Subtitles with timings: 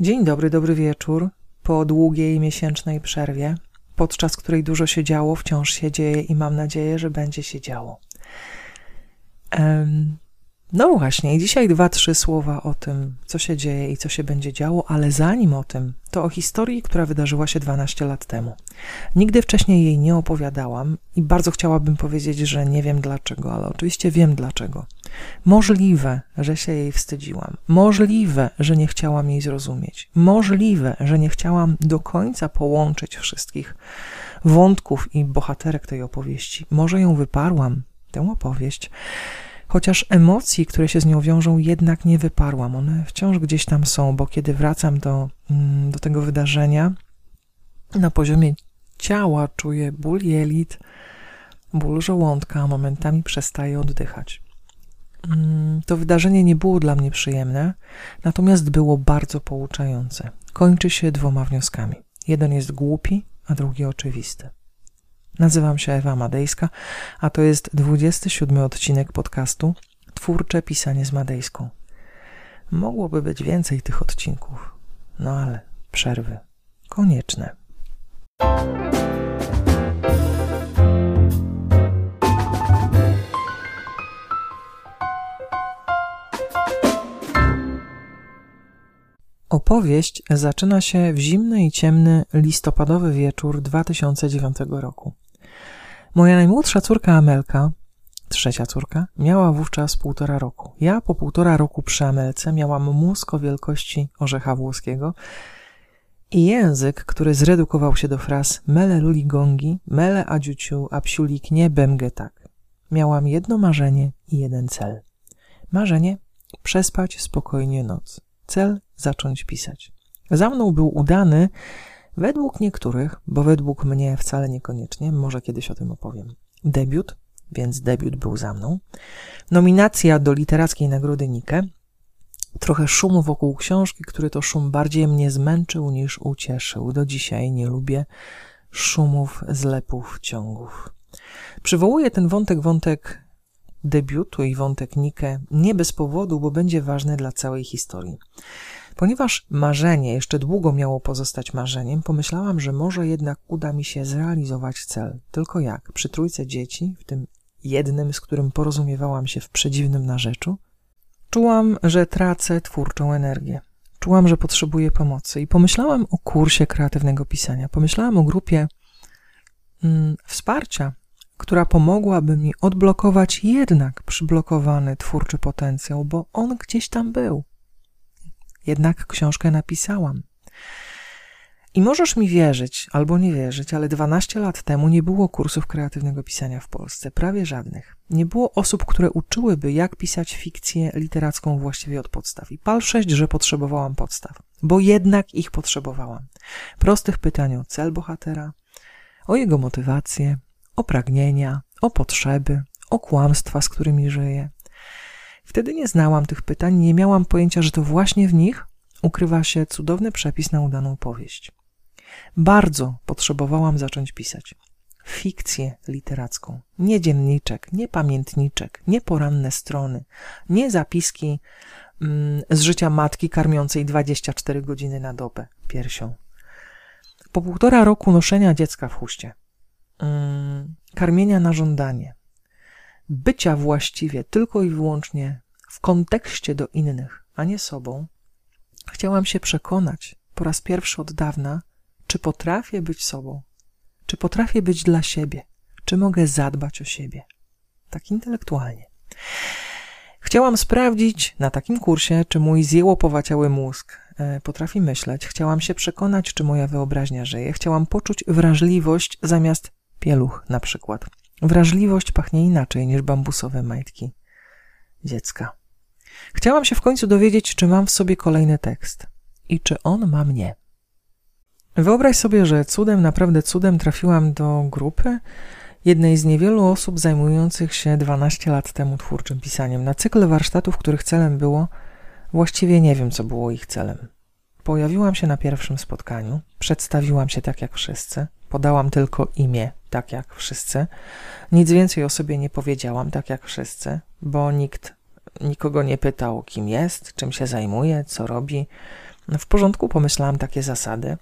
[0.00, 1.28] Dzień dobry, dobry wieczór.
[1.62, 3.54] Po długiej miesięcznej przerwie,
[3.94, 8.00] podczas której dużo się działo, wciąż się dzieje i mam nadzieję, że będzie się działo.
[10.72, 14.52] No właśnie, dzisiaj dwa, trzy słowa o tym, co się dzieje i co się będzie
[14.52, 18.56] działo, ale zanim o tym, to o historii, która wydarzyła się 12 lat temu.
[19.16, 24.10] Nigdy wcześniej jej nie opowiadałam i bardzo chciałabym powiedzieć, że nie wiem dlaczego, ale oczywiście
[24.10, 24.86] wiem dlaczego.
[25.44, 27.56] Możliwe, że się jej wstydziłam.
[27.68, 30.10] Możliwe, że nie chciałam jej zrozumieć.
[30.14, 33.74] Możliwe, że nie chciałam do końca połączyć wszystkich
[34.44, 36.66] wątków i bohaterek tej opowieści.
[36.70, 38.90] Może ją wyparłam, tę opowieść
[39.76, 42.76] chociaż emocji, które się z nią wiążą, jednak nie wyparłam.
[42.76, 46.92] One wciąż gdzieś tam są, bo kiedy wracam do, mm, do tego wydarzenia,
[47.94, 48.54] na poziomie
[48.98, 50.78] ciała czuję ból jelit,
[51.72, 54.42] ból żołądka, a momentami przestaję oddychać.
[55.28, 57.74] Mm, to wydarzenie nie było dla mnie przyjemne,
[58.24, 60.30] natomiast było bardzo pouczające.
[60.52, 61.96] Kończy się dwoma wnioskami.
[62.28, 64.50] Jeden jest głupi, a drugi oczywisty.
[65.38, 66.68] Nazywam się Ewa Madejska,
[67.20, 69.74] a to jest 27 odcinek podcastu
[70.14, 71.68] Twórcze pisanie z Madejską.
[72.70, 74.74] Mogłoby być więcej tych odcinków,
[75.18, 75.60] no ale
[75.92, 76.38] przerwy
[76.88, 77.56] konieczne.
[89.48, 95.12] Opowieść zaczyna się w zimny i ciemny listopadowy wieczór 2009 roku.
[96.16, 97.70] Moja najmłodsza córka Amelka,
[98.28, 100.72] trzecia córka, miała wówczas półtora roku.
[100.80, 105.14] Ja po półtora roku przy Amelce miałam mózg o wielkości orzecha włoskiego
[106.30, 111.70] i język, który zredukował się do fraz mele luli gongi, mele adziuciu, a psiulik nie
[111.70, 112.48] bemge tak.
[112.90, 115.00] Miałam jedno marzenie i jeden cel.
[115.72, 116.18] Marzenie
[116.62, 118.20] przespać spokojnie noc.
[118.46, 119.92] Cel zacząć pisać.
[120.30, 121.48] Za mną był udany
[122.16, 126.34] Według niektórych, bo według mnie wcale niekoniecznie, może kiedyś o tym opowiem.
[126.64, 127.16] Debiut,
[127.52, 128.78] więc debiut był za mną.
[129.50, 131.62] Nominacja do literackiej nagrody Nike.
[132.60, 136.92] Trochę szumu wokół książki, który to szum bardziej mnie zmęczył niż ucieszył.
[136.92, 138.04] Do dzisiaj nie lubię
[138.70, 140.92] szumów, zlepów, ciągów.
[141.62, 143.26] Przywołuję ten wątek, wątek
[143.84, 148.18] debiutu i wątek Nike nie bez powodu, bo będzie ważny dla całej historii.
[148.96, 154.84] Ponieważ marzenie jeszcze długo miało pozostać marzeniem, pomyślałam, że może jednak uda mi się zrealizować
[154.84, 155.20] cel.
[155.30, 155.92] Tylko jak?
[155.92, 157.26] Przy trójce dzieci, w tym
[157.64, 160.58] jednym, z którym porozumiewałam się w przedziwnym narzeczu,
[161.30, 163.60] czułam, że tracę twórczą energię.
[163.98, 167.68] Czułam, że potrzebuję pomocy i pomyślałam o kursie kreatywnego pisania.
[167.68, 168.68] Pomyślałam o grupie
[169.84, 170.92] mm, wsparcia,
[171.36, 177.44] która pomogłaby mi odblokować jednak przyblokowany twórczy potencjał, bo on gdzieś tam był.
[178.66, 180.22] Jednak książkę napisałam.
[181.76, 186.22] I możesz mi wierzyć albo nie wierzyć, ale 12 lat temu nie było kursów kreatywnego
[186.22, 187.96] pisania w Polsce, prawie żadnych.
[188.10, 192.52] Nie było osób, które uczyłyby, jak pisać fikcję literacką właściwie od podstaw.
[192.52, 196.26] I pal 6, że potrzebowałam podstaw, bo jednak ich potrzebowałam.
[196.78, 198.52] Prostych pytań o cel bohatera,
[199.26, 200.38] o jego motywację,
[200.76, 204.50] o pragnienia, o potrzeby, o kłamstwa, z którymi żyje,
[205.46, 208.66] Wtedy nie znałam tych pytań, nie miałam pojęcia, że to właśnie w nich
[209.02, 211.52] ukrywa się cudowny przepis na udaną powieść.
[212.36, 214.54] Bardzo potrzebowałam zacząć pisać.
[215.04, 216.60] Fikcję literacką.
[216.78, 220.04] Nie dzienniczek, nie pamiętniczek, nie poranne strony,
[220.48, 221.40] nie zapiski
[222.02, 226.14] mm, z życia matki karmiącej 24 godziny na dobę piersią.
[227.32, 229.34] Po półtora roku noszenia dziecka w chuście,
[229.98, 232.15] mm, karmienia na żądanie,
[233.08, 235.40] bycia właściwie tylko i wyłącznie
[235.70, 238.06] w kontekście do innych, a nie sobą,
[238.92, 241.62] chciałam się przekonać po raz pierwszy od dawna,
[242.06, 243.42] czy potrafię być sobą,
[244.06, 245.42] czy potrafię być dla siebie,
[245.84, 247.22] czy mogę zadbać o siebie,
[247.90, 248.86] tak intelektualnie.
[250.20, 255.26] Chciałam sprawdzić na takim kursie, czy mój zjełopowaciały mózg e, potrafi myśleć.
[255.26, 257.52] Chciałam się przekonać, czy moja wyobraźnia żyje.
[257.52, 261.06] Chciałam poczuć wrażliwość zamiast pieluch na przykład.
[261.42, 264.12] Wrażliwość pachnie inaczej niż bambusowe majtki
[265.04, 265.56] dziecka.
[266.34, 269.06] Chciałam się w końcu dowiedzieć, czy mam w sobie kolejny tekst
[269.48, 270.54] i czy on ma mnie.
[271.76, 275.18] Wyobraź sobie, że cudem, naprawdę cudem trafiłam do grupy
[275.84, 281.02] jednej z niewielu osób zajmujących się 12 lat temu twórczym pisaniem, na cykl warsztatów, których
[281.02, 281.68] celem było,
[282.32, 284.08] właściwie nie wiem, co było ich celem.
[284.66, 290.34] Pojawiłam się na pierwszym spotkaniu, przedstawiłam się tak jak wszyscy, podałam tylko imię, tak jak
[290.34, 290.86] wszyscy.
[291.52, 294.94] Nic więcej o sobie nie powiedziałam, tak jak wszyscy, bo nikt
[295.40, 298.66] nikogo nie pytał, kim jest, czym się zajmuje, co robi.
[299.38, 301.16] W porządku, pomyślałam takie zasady.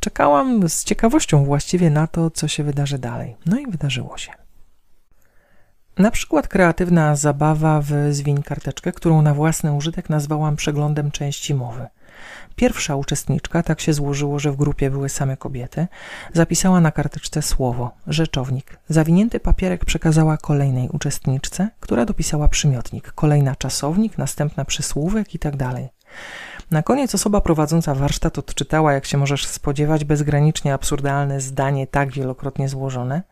[0.00, 3.36] Czekałam z ciekawością właściwie na to, co się wydarzy dalej.
[3.46, 4.32] No i wydarzyło się.
[5.98, 11.86] Na przykład kreatywna zabawa w Zwiń karteczkę, którą na własny użytek nazwałam przeglądem części mowy.
[12.56, 15.86] Pierwsza uczestniczka, tak się złożyło, że w grupie były same kobiety,
[16.32, 18.78] zapisała na karteczce słowo, rzeczownik.
[18.88, 25.58] Zawinięty papierek przekazała kolejnej uczestniczce, która dopisała przymiotnik, kolejna czasownik, następna przysłówek itd.
[25.58, 25.98] Tak
[26.70, 32.68] na koniec osoba prowadząca warsztat odczytała, jak się możesz spodziewać, bezgranicznie absurdalne zdanie tak wielokrotnie
[32.68, 33.22] złożone,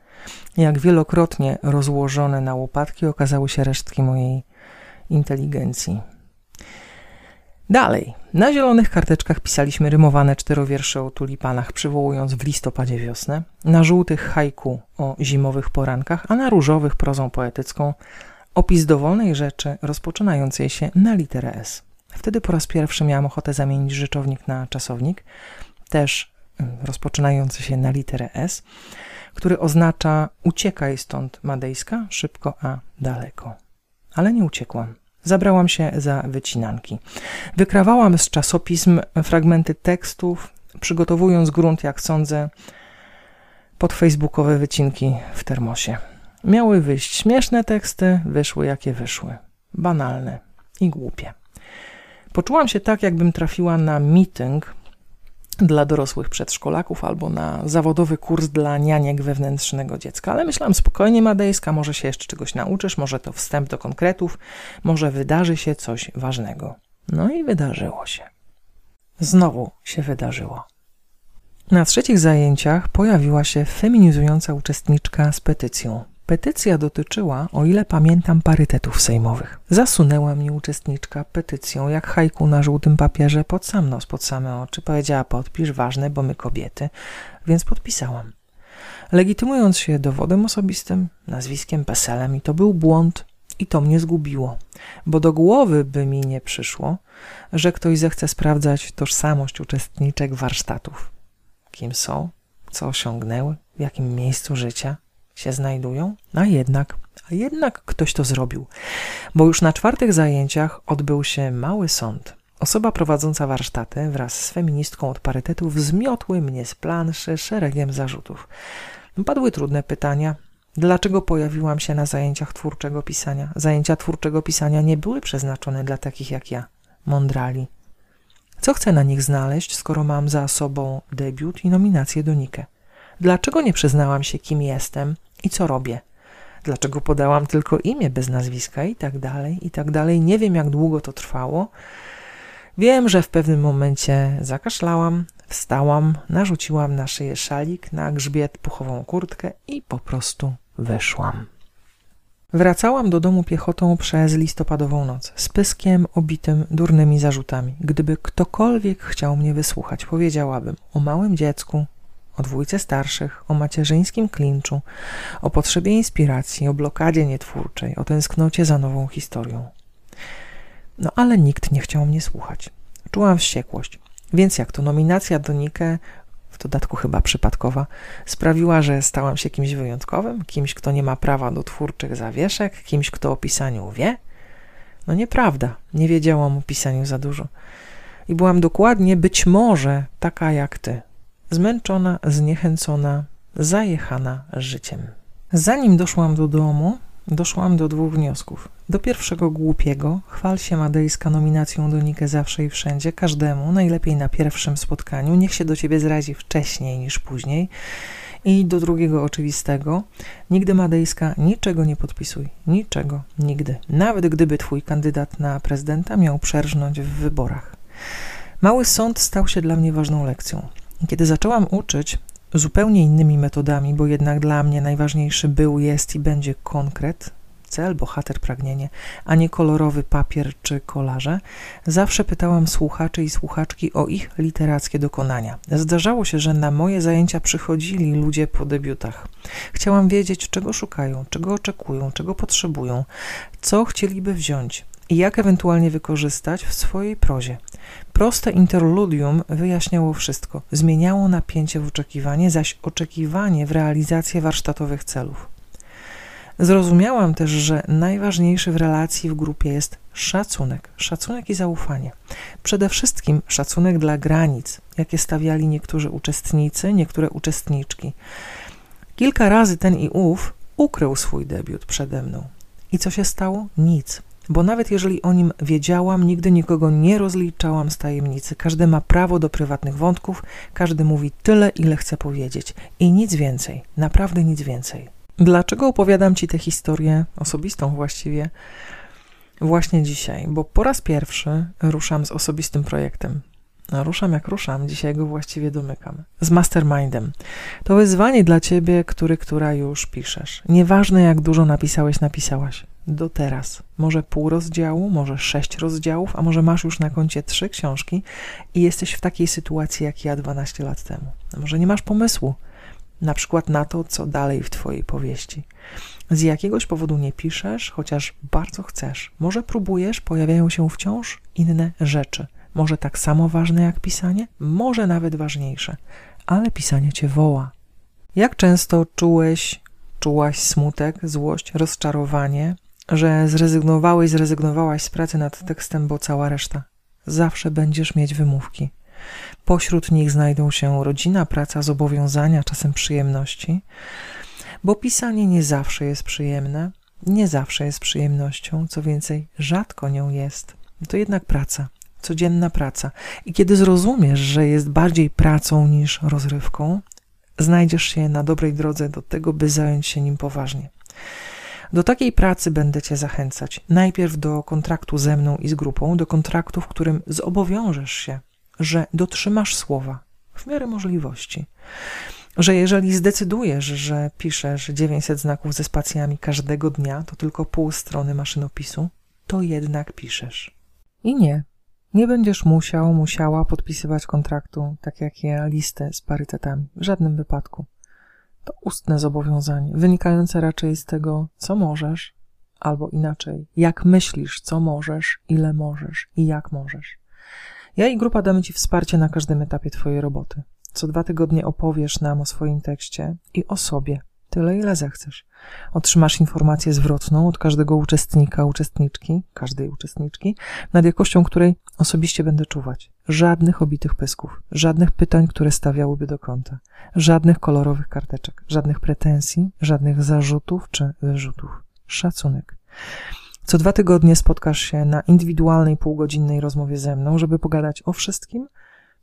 [0.56, 4.42] jak wielokrotnie rozłożone na łopatki okazały się resztki mojej
[5.10, 6.00] inteligencji.
[7.70, 14.20] Dalej, na zielonych karteczkach pisaliśmy rymowane czterowiersze o tulipanach, przywołując w listopadzie wiosnę, na żółtych
[14.20, 17.94] hajku o zimowych porankach, a na różowych prozą poetycką
[18.54, 21.82] opis dowolnej rzeczy rozpoczynającej się na literę S.
[22.08, 25.24] Wtedy po raz pierwszy miałam ochotę zamienić rzeczownik na czasownik,
[25.88, 28.62] też mm, rozpoczynający się na literę S,
[29.34, 33.54] który oznacza uciekaj stąd Madejska, szybko a daleko.
[34.14, 34.94] Ale nie uciekłam.
[35.26, 36.98] Zabrałam się za wycinanki.
[37.56, 42.50] Wykrawałam z czasopism fragmenty tekstów, przygotowując grunt, jak sądzę,
[43.78, 45.96] pod facebookowe wycinki w termosie.
[46.44, 49.36] Miały wyjść śmieszne teksty, wyszły jakie wyszły.
[49.74, 50.38] Banalne
[50.80, 51.34] i głupie.
[52.32, 54.74] Poczułam się tak, jakbym trafiła na meeting
[55.58, 60.32] dla dorosłych przedszkolaków albo na zawodowy kurs dla nianiek wewnętrznego dziecka.
[60.32, 64.38] Ale myślałam spokojnie, Madejska, może się jeszcze czegoś nauczysz, może to wstęp do konkretów,
[64.84, 66.74] może wydarzy się coś ważnego.
[67.12, 68.22] No i wydarzyło się.
[69.20, 70.64] Znowu się wydarzyło.
[71.70, 76.04] Na trzecich zajęciach pojawiła się feminizująca uczestniczka z petycją.
[76.26, 79.60] Petycja dotyczyła, o ile pamiętam, parytetów sejmowych.
[79.70, 84.82] Zasunęła mi uczestniczka petycją, jak hajku na żółtym papierze, pod sam nos, pod same oczy.
[84.82, 86.88] Powiedziała, podpisz, ważne, bo my kobiety,
[87.46, 88.32] więc podpisałam.
[89.12, 93.24] Legitymując się dowodem osobistym, nazwiskiem, peselem i to był błąd
[93.58, 94.58] i to mnie zgubiło,
[95.06, 96.96] bo do głowy by mi nie przyszło,
[97.52, 101.12] że ktoś zechce sprawdzać tożsamość uczestniczek warsztatów.
[101.70, 102.28] Kim są,
[102.70, 104.96] co osiągnęły, w jakim miejscu życia,
[105.36, 106.96] się znajdują, a jednak,
[107.30, 108.66] a jednak ktoś to zrobił,
[109.34, 112.36] bo już na czwartych zajęciach odbył się mały sąd.
[112.60, 118.48] Osoba prowadząca warsztaty wraz z feministką od parytetów zmiotły mnie z planszy szeregiem zarzutów.
[119.26, 120.34] Padły trudne pytania.
[120.76, 123.52] Dlaczego pojawiłam się na zajęciach twórczego pisania?
[123.56, 126.66] Zajęcia twórczego pisania nie były przeznaczone dla takich jak ja,
[127.06, 127.66] mądrali.
[128.60, 132.66] Co chcę na nich znaleźć, skoro mam za sobą debiut i nominację do Nike?
[133.20, 136.00] Dlaczego nie przyznałam się, kim jestem, i co robię.
[136.64, 140.20] Dlaczego podałam tylko imię bez nazwiska i tak dalej, i tak dalej.
[140.20, 141.68] Nie wiem, jak długo to trwało.
[142.78, 149.52] Wiem, że w pewnym momencie zakaszlałam, wstałam, narzuciłam na szyję szalik, na grzbiet puchową kurtkę
[149.68, 151.46] i po prostu wyszłam.
[152.52, 157.74] Wracałam do domu piechotą przez listopadową noc, z pyskiem obitym durnymi zarzutami.
[157.80, 161.86] Gdyby ktokolwiek chciał mnie wysłuchać, powiedziałabym o małym dziecku,
[162.36, 164.80] o dwójce starszych, o macierzyńskim klinczu,
[165.42, 169.64] o potrzebie inspiracji, o blokadzie nietwórczej, o tęsknocie za nową historią.
[170.98, 172.70] No ale nikt nie chciał mnie słuchać.
[173.10, 173.98] Czułam wściekłość.
[174.32, 175.98] Więc jak to nominacja do Nike,
[176.50, 177.86] w dodatku chyba przypadkowa,
[178.26, 183.10] sprawiła, że stałam się kimś wyjątkowym, kimś, kto nie ma prawa do twórczych zawieszek, kimś,
[183.10, 184.16] kto o pisaniu wie?
[185.06, 187.46] No nieprawda, nie wiedziałam o pisaniu za dużo.
[188.28, 191.02] I byłam dokładnie, być może, taka jak ty,
[191.50, 193.24] zmęczona, zniechęcona,
[193.56, 195.00] zajechana życiem.
[195.52, 196.98] Zanim doszłam do domu,
[197.28, 198.68] doszłam do dwóch wniosków.
[198.88, 204.28] Do pierwszego głupiego, chwal się Madejska nominacją do Nike zawsze i wszędzie, każdemu, najlepiej na
[204.28, 207.68] pierwszym spotkaniu, niech się do ciebie zrazi wcześniej niż później.
[208.44, 210.02] I do drugiego oczywistego,
[210.50, 217.00] nigdy Madejska niczego nie podpisuj, niczego, nigdy, nawet gdyby twój kandydat na prezydenta miał przerżnąć
[217.00, 217.76] w wyborach.
[218.60, 220.68] Mały sąd stał się dla mnie ważną lekcją.
[221.08, 222.18] Kiedy zaczęłam uczyć
[222.54, 227.30] zupełnie innymi metodami, bo jednak dla mnie najważniejszy był, jest i będzie konkret,
[227.68, 228.88] cel, bohater, pragnienie,
[229.24, 231.40] a nie kolorowy papier czy kolarze,
[231.86, 235.58] zawsze pytałam słuchaczy i słuchaczki o ich literackie dokonania.
[235.68, 239.28] Zdarzało się, że na moje zajęcia przychodzili ludzie po debiutach.
[239.72, 243.04] Chciałam wiedzieć, czego szukają, czego oczekują, czego potrzebują,
[243.60, 247.56] co chcieliby wziąć i jak ewentualnie wykorzystać w swojej prozie.
[248.12, 255.48] Proste interludium wyjaśniało wszystko, zmieniało napięcie w oczekiwanie, zaś oczekiwanie w realizację warsztatowych celów.
[256.58, 260.88] Zrozumiałam też, że najważniejszy w relacji w grupie jest szacunek.
[260.96, 262.12] Szacunek i zaufanie.
[262.62, 268.12] Przede wszystkim szacunek dla granic, jakie stawiali niektórzy uczestnicy, niektóre uczestniczki.
[269.16, 272.44] Kilka razy ten i ów ukrył swój debiut przede mną.
[272.92, 273.66] I co się stało?
[273.78, 274.22] Nic.
[274.48, 278.56] Bo nawet jeżeli o nim wiedziałam, nigdy nikogo nie rozliczałam z tajemnicy.
[278.56, 280.42] Każdy ma prawo do prywatnych wątków,
[280.74, 282.74] każdy mówi tyle, ile chce powiedzieć.
[283.00, 285.08] I nic więcej, naprawdę nic więcej.
[285.38, 288.50] Dlaczego opowiadam Ci tę historię osobistą właściwie
[289.60, 290.46] właśnie dzisiaj?
[290.48, 293.40] Bo po raz pierwszy ruszam z osobistym projektem.
[293.92, 296.22] A ruszam jak ruszam, dzisiaj go właściwie domykam.
[296.40, 297.32] Z mastermindem.
[297.84, 300.62] To wyzwanie dla ciebie, który, która już piszesz.
[300.68, 302.86] Nieważne jak dużo napisałeś, napisałaś.
[303.06, 303.82] Do teraz.
[303.98, 308.22] Może pół rozdziału, może sześć rozdziałów, a może masz już na koncie trzy książki
[308.74, 311.32] i jesteś w takiej sytuacji jak ja 12 lat temu.
[311.56, 312.54] Może nie masz pomysłu,
[313.20, 315.62] na przykład na to, co dalej w Twojej powieści.
[316.30, 319.32] Z jakiegoś powodu nie piszesz, chociaż bardzo chcesz.
[319.40, 322.46] Może próbujesz, pojawiają się wciąż inne rzeczy.
[322.74, 325.96] Może tak samo ważne jak pisanie, może nawet ważniejsze,
[326.46, 327.70] ale pisanie Cię woła.
[328.36, 329.80] Jak często czułeś,
[330.20, 332.76] czułaś smutek, złość, rozczarowanie,
[333.08, 336.82] że zrezygnowałeś, zrezygnowałaś z pracy nad tekstem, bo cała reszta.
[337.26, 338.90] Zawsze będziesz mieć wymówki.
[339.64, 343.82] Pośród nich znajdą się rodzina, praca, zobowiązania, czasem przyjemności,
[344.84, 346.90] bo pisanie nie zawsze jest przyjemne,
[347.26, 350.76] nie zawsze jest przyjemnością, co więcej, rzadko nią jest.
[351.08, 351.88] To jednak praca,
[352.22, 353.10] codzienna praca.
[353.46, 357.00] I kiedy zrozumiesz, że jest bardziej pracą niż rozrywką,
[357.58, 360.90] znajdziesz się na dobrej drodze do tego, by zająć się nim poważnie.
[361.92, 363.80] Do takiej pracy będę Cię zachęcać.
[363.88, 368.40] Najpierw do kontraktu ze mną i z grupą, do kontraktu, w którym zobowiążesz się
[368.80, 370.24] że dotrzymasz słowa
[370.54, 371.66] w miarę możliwości.
[372.56, 378.34] Że jeżeli zdecydujesz, że piszesz 900 znaków ze spacjami każdego dnia, to tylko pół strony
[378.34, 379.08] maszynopisu,
[379.46, 380.76] to jednak piszesz.
[381.24, 381.64] I nie,
[382.14, 386.88] nie będziesz musiał, musiała podpisywać kontraktu, tak jak ja, listę z parytetami.
[386.96, 387.84] W żadnym wypadku.
[388.66, 392.34] To ustne zobowiązanie, wynikające raczej z tego, co możesz,
[392.80, 397.18] albo inaczej, jak myślisz, co możesz, ile możesz i jak możesz.
[397.96, 400.62] Ja i grupa damy Ci wsparcie na każdym etapie Twojej roboty.
[400.92, 404.20] Co dwa tygodnie opowiesz nam o swoim tekście i o sobie,
[404.56, 405.46] tyle ile zechcesz.
[405.92, 410.56] Otrzymasz informację zwrotną od każdego uczestnika, uczestniczki, każdej uczestniczki,
[410.92, 413.10] nad jakością której osobiście będę czuwać.
[413.28, 416.78] Żadnych obitych pysków, żadnych pytań, które stawiałyby do kąta,
[417.14, 421.70] żadnych kolorowych karteczek, żadnych pretensji, żadnych zarzutów czy wyrzutów.
[422.06, 422.76] Szacunek.
[423.64, 428.68] Co dwa tygodnie spotkasz się na indywidualnej półgodzinnej rozmowie ze mną, żeby pogadać o wszystkim,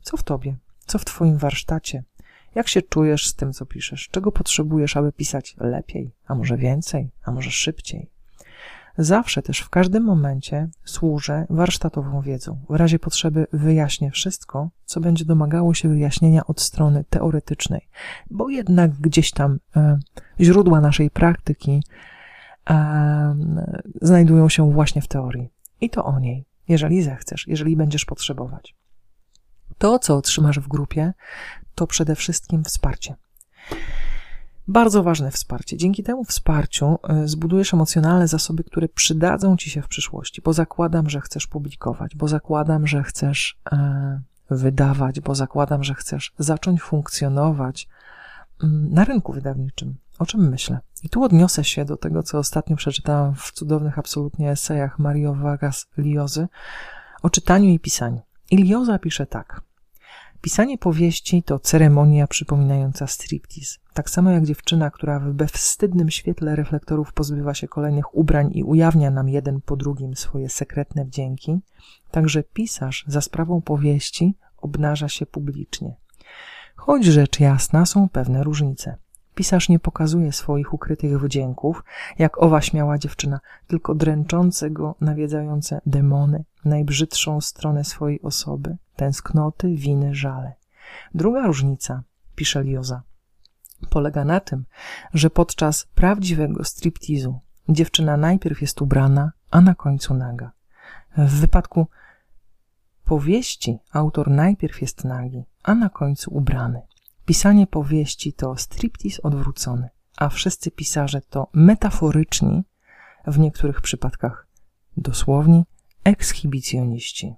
[0.02, 2.04] co w tobie, co w twoim warsztacie,
[2.54, 7.10] jak się czujesz z tym, co piszesz, czego potrzebujesz, aby pisać lepiej, a może więcej,
[7.24, 8.10] a może szybciej.
[8.98, 12.58] Zawsze też w każdym momencie służę warsztatową wiedzą.
[12.68, 17.88] W razie potrzeby wyjaśnię wszystko, co będzie domagało się wyjaśnienia od strony teoretycznej,
[18.30, 19.98] bo jednak gdzieś tam e,
[20.40, 21.82] źródła naszej praktyki
[24.02, 25.48] znajdują się właśnie w teorii.
[25.80, 28.74] I to o niej, jeżeli zechcesz, jeżeli będziesz potrzebować.
[29.84, 31.12] To, co otrzymasz w grupie,
[31.74, 33.14] to przede wszystkim wsparcie.
[34.68, 35.76] Bardzo ważne wsparcie.
[35.76, 41.10] Dzięki temu wsparciu e, zbudujesz emocjonalne zasoby, które przydadzą ci się w przyszłości, bo zakładam,
[41.10, 47.88] że chcesz publikować, bo zakładam, że chcesz e, wydawać, bo zakładam, że chcesz zacząć funkcjonować
[48.62, 49.96] mm, na rynku wydawniczym.
[50.18, 50.78] O czym myślę?
[51.02, 55.86] I tu odniosę się do tego, co ostatnio przeczytałam w cudownych absolutnie esejach Mario Vargas
[55.98, 56.48] Liozy
[57.22, 58.20] o czytaniu i pisaniu.
[58.50, 59.60] I Lioza pisze tak.
[60.44, 63.78] Pisanie powieści to ceremonia przypominająca striptease.
[63.94, 69.10] Tak samo jak dziewczyna, która w bezwstydnym świetle reflektorów pozbywa się kolejnych ubrań i ujawnia
[69.10, 71.58] nam jeden po drugim swoje sekretne wdzięki,
[72.10, 75.96] także pisarz za sprawą powieści obnaża się publicznie.
[76.76, 78.96] Choć rzecz jasna, są pewne różnice.
[79.34, 81.84] Pisarz nie pokazuje swoich ukrytych wdzięków,
[82.18, 90.14] jak owa śmiała dziewczyna, tylko dręczące go nawiedzające demony, najbrzydszą stronę swojej osoby, tęsknoty, winy,
[90.14, 90.52] żale.
[91.14, 92.02] Druga różnica,
[92.34, 93.02] pisze Lioza,
[93.90, 94.64] polega na tym,
[95.14, 97.38] że podczas prawdziwego striptizu
[97.68, 100.52] dziewczyna najpierw jest ubrana, a na końcu naga.
[101.16, 101.86] W wypadku
[103.04, 106.82] powieści autor najpierw jest nagi, a na końcu ubrany.
[107.24, 112.62] Pisanie powieści to striptease odwrócony, a wszyscy pisarze to metaforyczni,
[113.26, 114.46] w niektórych przypadkach
[114.96, 115.64] dosłowni,
[116.04, 117.34] ekshibicjoniści.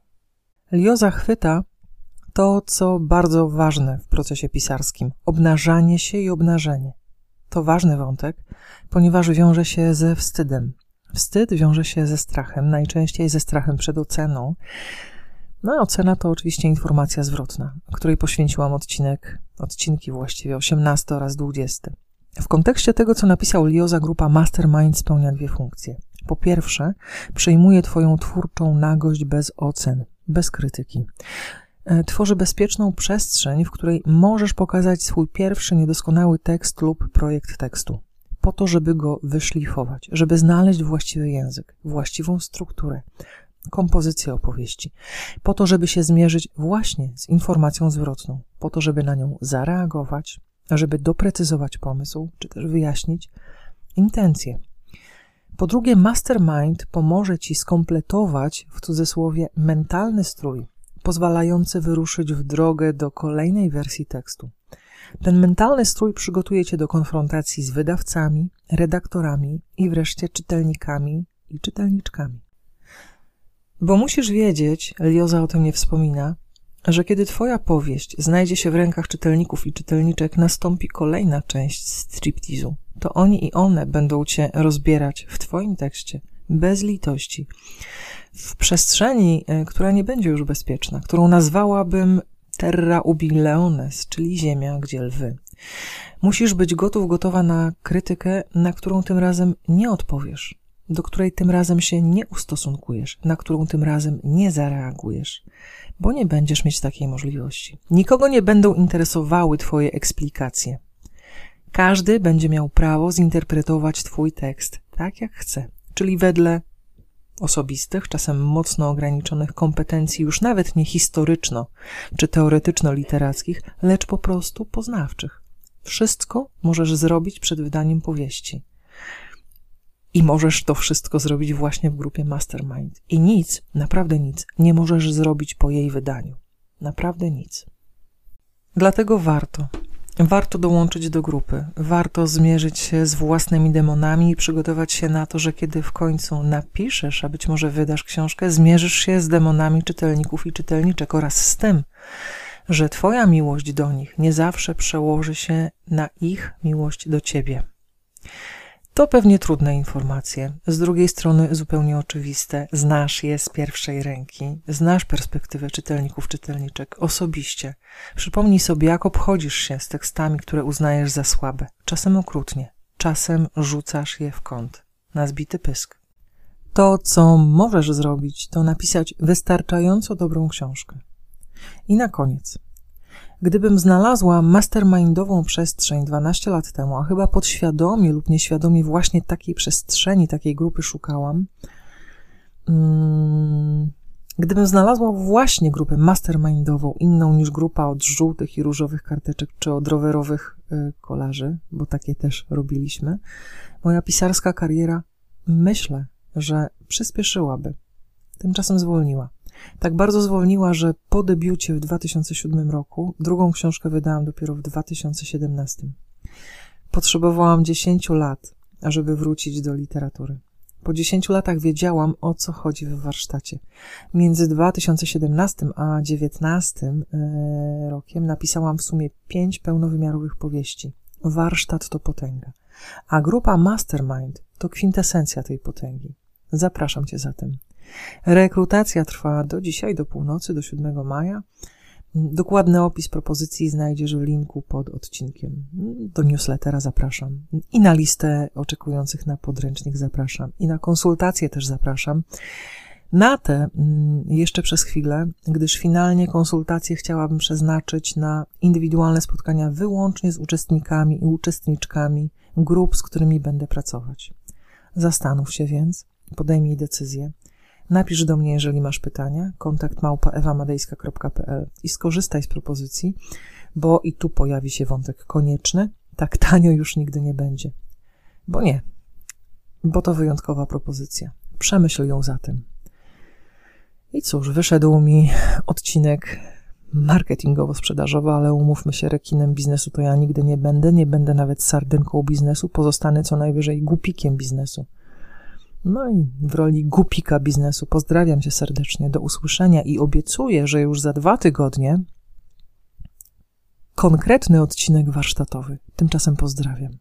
[0.72, 1.64] Lio zachwyta
[2.32, 6.92] to, co bardzo ważne w procesie pisarskim obnażanie się i obnażenie.
[7.48, 8.36] To ważny wątek,
[8.90, 10.72] ponieważ wiąże się ze wstydem.
[11.14, 14.54] Wstyd wiąże się ze strachem, najczęściej ze strachem przed oceną.
[15.62, 21.92] No a ocena to oczywiście informacja zwrotna, której poświęciłam odcinek, odcinki właściwie 18 oraz 20.
[22.40, 25.96] W kontekście tego, co napisał Lioza, grupa Mastermind spełnia dwie funkcje.
[26.26, 26.94] Po pierwsze,
[27.34, 31.06] przejmuje Twoją twórczą nagość bez ocen, bez krytyki.
[31.84, 37.98] E, tworzy bezpieczną przestrzeń, w której możesz pokazać swój pierwszy niedoskonały tekst lub projekt tekstu,
[38.40, 43.02] po to, żeby go wyszlifować, żeby znaleźć właściwy język, właściwą strukturę,
[43.70, 44.92] kompozycję opowieści,
[45.42, 50.40] po to, żeby się zmierzyć właśnie z informacją zwrotną, po to, żeby na nią zareagować,
[50.70, 53.30] żeby doprecyzować pomysł, czy też wyjaśnić
[53.96, 54.58] intencje.
[55.56, 60.66] Po drugie, mastermind pomoże ci skompletować w cudzysłowie mentalny strój,
[61.02, 64.50] pozwalający wyruszyć w drogę do kolejnej wersji tekstu.
[65.22, 72.45] Ten mentalny strój przygotuje cię do konfrontacji z wydawcami, redaktorami i wreszcie czytelnikami i czytelniczkami.
[73.80, 76.36] Bo musisz wiedzieć, Lioza o tym nie wspomina,
[76.88, 82.76] że kiedy twoja powieść znajdzie się w rękach czytelników i czytelniczek, nastąpi kolejna część striptizu.
[83.00, 87.46] To oni i one będą cię rozbierać w twoim tekście, bez litości,
[88.32, 92.20] w przestrzeni, e, która nie będzie już bezpieczna, którą nazwałabym
[92.56, 95.36] terra ubi leones, czyli ziemia, gdzie lwy.
[96.22, 101.50] Musisz być gotów, gotowa na krytykę, na którą tym razem nie odpowiesz, do której tym
[101.50, 105.44] razem się nie ustosunkujesz, na którą tym razem nie zareagujesz,
[106.00, 107.78] bo nie będziesz mieć takiej możliwości.
[107.90, 110.78] Nikogo nie będą interesowały Twoje eksplikacje.
[111.72, 116.60] Każdy będzie miał prawo zinterpretować Twój tekst tak, jak chce, czyli wedle
[117.40, 121.66] osobistych, czasem mocno ograniczonych kompetencji, już nawet nie historyczno
[122.16, 125.42] czy teoretyczno-literackich, lecz po prostu poznawczych.
[125.82, 128.62] Wszystko możesz zrobić przed wydaniem powieści.
[130.16, 133.02] I możesz to wszystko zrobić właśnie w grupie Mastermind.
[133.08, 136.36] I nic, naprawdę nic, nie możesz zrobić po jej wydaniu.
[136.80, 137.66] Naprawdę nic.
[138.76, 139.68] Dlatego warto,
[140.18, 145.38] warto dołączyć do grupy, warto zmierzyć się z własnymi demonami i przygotować się na to,
[145.38, 150.46] że kiedy w końcu napiszesz, a być może wydasz książkę, zmierzysz się z demonami czytelników
[150.46, 151.82] i czytelniczek oraz z tym,
[152.68, 157.62] że Twoja miłość do nich nie zawsze przełoży się na ich miłość do Ciebie.
[158.96, 162.68] To pewnie trudne informacje, z drugiej strony zupełnie oczywiste.
[162.72, 167.74] Znasz je z pierwszej ręki, znasz perspektywę czytelników, czytelniczek osobiście.
[168.14, 171.66] Przypomnij sobie, jak obchodzisz się z tekstami, które uznajesz za słabe.
[171.84, 174.82] Czasem okrutnie, czasem rzucasz je w kąt,
[175.14, 175.98] na zbity pysk.
[176.72, 180.98] To, co możesz zrobić, to napisać wystarczająco dobrą książkę.
[181.88, 182.58] I na koniec,
[183.42, 190.28] Gdybym znalazła mastermindową przestrzeń 12 lat temu, a chyba podświadomie lub nieświadomie właśnie takiej przestrzeni,
[190.28, 191.46] takiej grupy szukałam,
[192.66, 193.90] hmm,
[194.38, 199.88] gdybym znalazła właśnie grupę mastermindową, inną niż grupa od żółtych i różowych karteczek czy od
[199.88, 203.18] rowerowych y, kolarzy, bo takie też robiliśmy,
[203.84, 205.02] moja pisarska kariera
[205.46, 207.74] myślę, że przyspieszyłaby.
[208.38, 209.28] Tymczasem zwolniła.
[209.78, 215.82] Tak bardzo zwolniła, że po debiucie w 2007 roku drugą książkę wydałam dopiero w 2017.
[216.90, 220.38] Potrzebowałam 10 lat, ażeby wrócić do literatury.
[220.82, 223.58] Po 10 latach wiedziałam, o co chodzi w warsztacie.
[224.14, 230.92] Między 2017 a 2019 e, rokiem napisałam w sumie pięć pełnowymiarowych powieści.
[231.24, 232.52] Warsztat to potęga,
[233.08, 236.14] a grupa Mastermind to kwintesencja tej potęgi.
[236.52, 237.56] Zapraszam Cię zatem.
[238.26, 241.42] Rekrutacja trwa do dzisiaj, do północy, do 7 maja.
[242.14, 245.66] Dokładny opis propozycji znajdziesz w linku pod odcinkiem.
[246.14, 247.40] Do newslettera zapraszam.
[247.72, 250.52] I na listę oczekujących na podręcznik zapraszam.
[250.58, 252.22] I na konsultacje też zapraszam.
[253.12, 260.32] Na te mm, jeszcze przez chwilę, gdyż finalnie konsultacje chciałabym przeznaczyć na indywidualne spotkania wyłącznie
[260.32, 264.34] z uczestnikami i uczestniczkami grup, z którymi będę pracować.
[264.96, 267.32] Zastanów się więc, podejmij decyzję.
[267.90, 273.14] Napisz do mnie, jeżeli masz pytania, kontakt małpa ewamadejska.pl i skorzystaj z propozycji,
[273.76, 275.90] bo i tu pojawi się wątek konieczny.
[276.16, 277.70] Tak tanio już nigdy nie będzie.
[278.48, 278.82] Bo nie,
[279.84, 281.30] bo to wyjątkowa propozycja.
[281.58, 282.62] Przemyśl ją zatem.
[284.12, 285.30] I cóż, wyszedł mi
[285.66, 286.40] odcinek
[286.94, 292.22] marketingowo-sprzedażowy, ale umówmy się, rekinem biznesu to ja nigdy nie będę, nie będę nawet sardynką
[292.22, 294.86] biznesu, pozostanę co najwyżej głupikiem biznesu.
[295.88, 301.00] No i w roli głupika biznesu pozdrawiam cię serdecznie, do usłyszenia i obiecuję, że już
[301.00, 301.98] za dwa tygodnie
[303.94, 305.78] konkretny odcinek warsztatowy.
[305.96, 306.92] Tymczasem pozdrawiam.